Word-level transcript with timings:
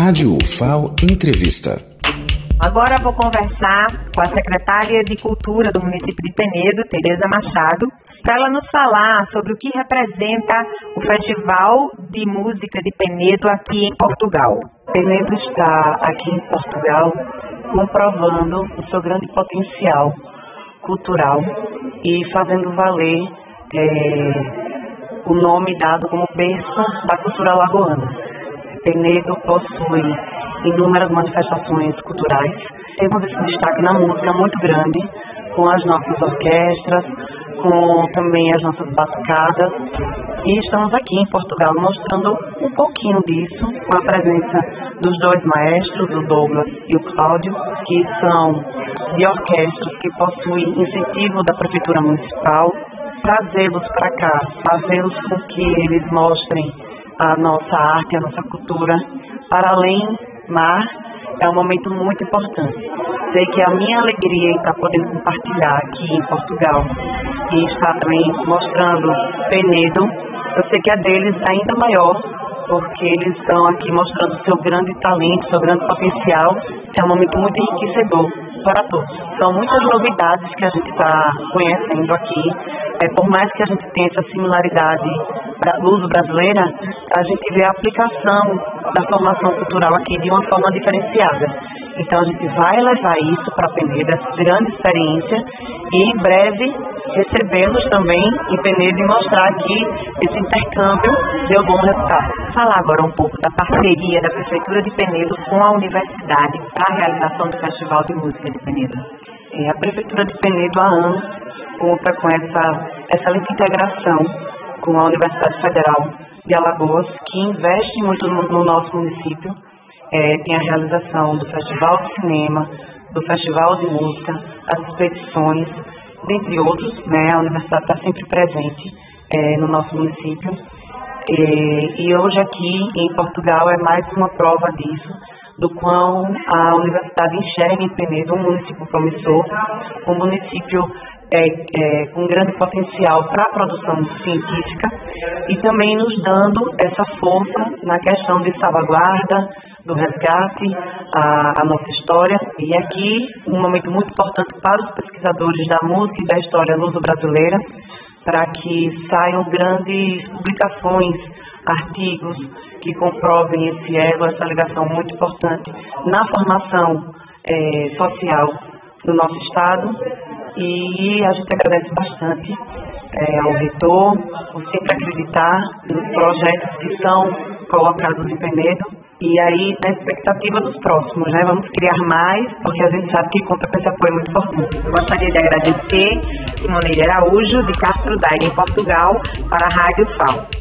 Rádio 0.00 0.32
UFAO 0.32 0.96
Entrevista. 1.04 1.76
Agora 2.58 2.96
vou 3.02 3.12
conversar 3.12 4.08
com 4.14 4.22
a 4.22 4.32
secretária 4.32 5.04
de 5.04 5.14
Cultura 5.20 5.70
do 5.70 5.80
município 5.82 6.24
de 6.24 6.32
Penedo, 6.32 6.88
Tereza 6.88 7.28
Machado, 7.28 7.86
para 8.22 8.36
ela 8.36 8.48
nos 8.48 8.66
falar 8.70 9.26
sobre 9.30 9.52
o 9.52 9.58
que 9.58 9.68
representa 9.76 10.56
o 10.96 11.02
Festival 11.02 11.90
de 12.12 12.24
Música 12.24 12.80
de 12.82 12.90
Penedo 12.96 13.46
aqui 13.50 13.84
em 13.84 13.94
Portugal. 13.96 14.58
Penedo 14.90 15.34
está 15.34 15.96
aqui 16.00 16.30
em 16.30 16.40
Portugal 16.48 17.12
comprovando 17.70 18.62
o 18.78 18.82
seu 18.88 19.02
grande 19.02 19.28
potencial 19.34 20.14
cultural 20.80 21.42
e 22.02 22.24
fazendo 22.32 22.72
valer 22.72 23.20
é, 23.74 24.32
o 25.26 25.34
nome 25.34 25.76
dado 25.76 26.08
como 26.08 26.24
berço 26.34 27.06
da 27.06 27.18
cultura 27.18 27.54
lagoana. 27.54 28.19
Penedo 28.82 29.36
possui 29.44 30.02
inúmeras 30.64 31.10
manifestações 31.10 31.94
culturais. 32.00 32.52
Temos 32.98 33.22
esse 33.24 33.44
destaque 33.44 33.82
na 33.82 33.92
música 33.92 34.32
muito 34.32 34.58
grande, 34.58 35.00
com 35.54 35.68
as 35.68 35.84
nossas 35.84 36.22
orquestras, 36.22 37.04
com 37.62 38.06
também 38.14 38.54
as 38.54 38.62
nossas 38.62 38.88
batucadas. 38.94 39.72
E 40.46 40.58
estamos 40.60 40.94
aqui 40.94 41.20
em 41.20 41.28
Portugal 41.30 41.72
mostrando 41.78 42.34
um 42.62 42.70
pouquinho 42.74 43.20
disso, 43.26 43.66
com 43.66 43.96
a 43.98 44.00
presença 44.00 44.58
dos 45.02 45.18
dois 45.18 45.42
maestros, 45.44 46.16
o 46.16 46.26
Douglas 46.26 46.68
e 46.88 46.96
o 46.96 47.00
Cláudio, 47.00 47.52
que 47.86 48.04
são 48.20 48.64
de 49.14 49.26
orquestras 49.26 49.98
que 50.00 50.08
possuem 50.16 50.80
incentivo 50.80 51.42
da 51.44 51.54
Prefeitura 51.54 52.00
Municipal, 52.00 52.70
trazê-los 53.22 53.86
para 53.88 54.10
cá, 54.16 54.40
fazê-los 54.66 55.14
com 55.28 55.38
que 55.48 55.62
eles 55.62 56.10
mostrem 56.10 56.89
a 57.20 57.36
nossa 57.36 57.76
arte, 57.76 58.16
a 58.16 58.20
nossa 58.20 58.42
cultura, 58.50 58.96
para 59.50 59.70
além 59.70 60.00
mar, 60.48 60.82
é 61.40 61.48
um 61.48 61.54
momento 61.54 61.90
muito 61.90 62.24
importante. 62.24 62.90
Sei 63.32 63.44
que 63.46 63.62
a 63.62 63.70
minha 63.70 63.98
alegria 63.98 64.50
em 64.50 64.56
estar 64.56 64.74
podendo 64.74 65.10
compartilhar 65.10 65.76
aqui 65.76 66.14
em 66.14 66.22
Portugal 66.22 66.84
e 67.52 67.64
estar 67.66 67.94
também 67.98 68.32
mostrando 68.46 69.12
Penedo, 69.50 70.08
eu 70.56 70.64
sei 70.70 70.80
que 70.80 70.90
a 70.90 70.96
deles 70.96 71.36
é 71.36 71.52
ainda 71.52 71.74
maior, 71.76 72.22
porque 72.68 73.04
eles 73.04 73.36
estão 73.36 73.66
aqui 73.68 73.92
mostrando 73.92 74.42
seu 74.44 74.56
grande 74.56 74.92
talento, 75.00 75.50
seu 75.50 75.60
grande 75.60 75.86
potencial. 75.86 76.56
É 76.96 77.04
um 77.04 77.08
momento 77.08 77.38
muito 77.38 77.56
enriquecedor 77.60 78.30
para 78.64 78.82
todos. 78.88 79.38
São 79.38 79.52
muitas 79.52 79.82
novidades 79.92 80.54
que 80.54 80.64
a 80.64 80.70
gente 80.70 80.90
está 80.90 81.30
conhecendo 81.52 82.14
aqui. 82.14 82.50
É, 83.02 83.08
por 83.14 83.28
mais 83.28 83.50
que 83.52 83.62
a 83.62 83.66
gente 83.66 83.84
tenha 83.92 84.08
essa 84.08 84.22
similaridade 84.30 85.10
da 85.60 85.72
luso 85.82 86.08
brasileira, 86.08 86.62
a 86.62 87.22
gente 87.22 87.54
vê 87.54 87.64
a 87.64 87.70
aplicação 87.70 88.42
da 88.94 89.02
formação 89.08 89.52
cultural 89.56 89.94
aqui 89.94 90.18
de 90.20 90.30
uma 90.30 90.42
forma 90.48 90.70
diferenciada. 90.72 91.46
Então 91.98 92.18
a 92.18 92.24
gente 92.24 92.48
vai 92.56 92.76
levar 92.76 93.16
isso 93.18 93.50
para 93.54 93.68
Penedo, 93.74 94.10
essa 94.10 94.36
grande 94.36 94.70
experiência, 94.72 95.36
e 95.92 96.10
em 96.10 96.16
breve 96.22 96.76
recebê-los 97.14 97.84
também 97.90 98.24
em 98.50 98.62
Penedo 98.62 98.98
e 98.98 99.06
mostrar 99.06 99.52
que 99.54 100.26
esse 100.26 100.38
intercâmbio 100.38 101.12
deu 101.48 101.62
bom 101.64 101.76
resultado. 101.76 102.52
Falar 102.54 102.78
agora 102.78 103.02
um 103.04 103.12
pouco 103.12 103.36
da 103.42 103.50
parceria 103.50 104.20
da 104.22 104.30
Prefeitura 104.30 104.82
de 104.82 104.90
Penedo 104.92 105.34
com 105.48 105.62
a 105.62 105.72
Universidade 105.72 106.58
para 106.72 106.84
a 106.88 106.96
realização 106.96 107.48
do 107.48 107.58
Festival 107.58 108.04
de 108.04 108.14
Música 108.14 108.50
de 108.50 108.58
Penedo. 108.64 108.94
É, 109.52 109.70
a 109.70 109.74
Prefeitura 109.74 110.24
de 110.24 110.38
Penedo 110.38 110.80
há 110.80 110.86
anos 110.86 111.40
conta 111.80 112.12
com 112.14 112.30
essa 112.30 112.88
excelente 113.12 113.52
integração 113.52 114.18
com 114.82 114.98
a 114.98 115.04
Universidade 115.04 115.60
Federal 115.60 116.12
de 116.46 116.54
Alagoas, 116.54 117.06
que 117.26 117.40
investe 117.40 118.02
muito 118.02 118.26
no, 118.28 118.42
no 118.48 118.64
nosso 118.64 118.96
município. 118.96 119.54
É, 120.12 120.36
tem 120.38 120.56
a 120.56 120.58
realização 120.58 121.36
do 121.36 121.46
Festival 121.46 121.96
de 121.98 122.14
Cinema, 122.20 122.68
do 123.12 123.22
Festival 123.22 123.76
de 123.76 123.86
Música, 123.86 124.32
as 124.74 124.88
expedições, 124.88 125.68
dentre 126.26 126.58
outros. 126.58 127.06
Né, 127.06 127.32
a 127.32 127.38
universidade 127.38 127.82
está 127.84 127.96
sempre 127.98 128.26
presente 128.26 128.94
é, 129.32 129.56
no 129.58 129.68
nosso 129.68 129.94
município. 129.94 130.52
E, 131.28 132.08
e 132.08 132.16
hoje 132.16 132.40
aqui 132.40 132.88
em 132.96 133.14
Portugal 133.14 133.70
é 133.70 133.76
mais 133.82 134.04
uma 134.16 134.28
prova 134.30 134.68
disso, 134.72 135.14
do 135.58 135.68
quão 135.74 136.24
a 136.48 136.74
universidade 136.74 137.36
enxerga 137.36 137.84
em 137.84 137.94
Penedo 137.94 138.34
um 138.34 138.42
município 138.42 138.86
promissor, 138.86 139.44
um 140.08 140.14
município 140.14 140.82
é, 141.32 141.46
é, 141.46 142.06
com 142.06 142.26
grande 142.26 142.52
potencial 142.58 143.24
para 143.28 143.42
a 143.42 143.50
produção 143.54 143.96
científica 144.22 144.88
e 145.48 145.56
também 145.58 145.96
nos 145.96 146.22
dando 146.22 146.60
essa 146.78 147.04
força 147.20 147.76
na 147.84 147.98
questão 148.00 148.40
de 148.42 148.52
salvaguarda, 148.58 149.48
do 149.86 149.94
resgate, 149.94 150.76
a 151.14 151.64
nossa 151.64 151.90
história. 151.90 152.38
E 152.58 152.76
aqui, 152.76 153.28
um 153.48 153.60
momento 153.60 153.90
muito 153.90 154.10
importante 154.10 154.54
para 154.60 154.82
os 154.82 154.90
pesquisadores 154.94 155.68
da 155.68 155.78
música 155.82 156.22
e 156.22 156.26
da 156.26 156.38
história 156.38 156.76
luso-brasileira, 156.76 157.58
para 158.24 158.46
que 158.46 159.06
saiam 159.08 159.44
grandes 159.44 160.28
publicações, 160.28 161.16
artigos 161.66 162.36
que 162.80 162.92
comprovem 162.94 163.68
esse 163.68 163.96
elo, 163.96 164.26
essa 164.26 164.44
ligação 164.44 164.86
muito 164.86 165.14
importante 165.14 165.72
na 166.06 166.26
formação 166.26 167.14
é, 167.44 167.90
social 167.96 168.46
do 169.04 169.14
nosso 169.14 169.36
Estado 169.36 169.90
e 170.56 171.24
a 171.24 171.32
gente 171.32 171.54
agradece 171.54 171.94
bastante 171.94 172.52
é, 173.12 173.38
ao 173.44 173.52
reitor 173.52 174.16
por 174.52 174.64
sempre 174.70 174.94
acreditar 174.94 175.60
nos 175.88 176.08
projetos 176.14 176.76
que 176.78 176.96
são 177.02 177.30
colocados 177.68 178.26
em 178.30 178.36
Penedo 178.36 179.00
e 179.20 179.40
aí 179.40 179.76
na 179.84 179.90
expectativa 179.90 180.60
dos 180.60 180.76
próximos, 180.78 181.30
né? 181.32 181.42
Vamos 181.44 181.68
criar 181.70 181.96
mais, 182.06 182.52
porque 182.62 182.82
a 182.82 182.90
gente 182.90 183.12
sabe 183.12 183.28
que 183.30 183.44
conta 183.44 183.66
com 183.66 183.78
esse 183.78 183.88
apoio 183.88 184.14
muito 184.14 184.30
importante. 184.30 184.76
Eu 184.76 184.92
gostaria 184.92 185.30
de 185.30 185.38
agradecer 185.38 186.10
Simone 186.56 187.10
Araújo, 187.10 187.62
de 187.66 187.72
Castro 187.78 188.16
Daire, 188.18 188.46
em 188.46 188.54
Portugal, 188.54 189.12
para 189.48 189.66
a 189.66 189.82
Rádio 189.82 190.06
FAO. 190.16 190.59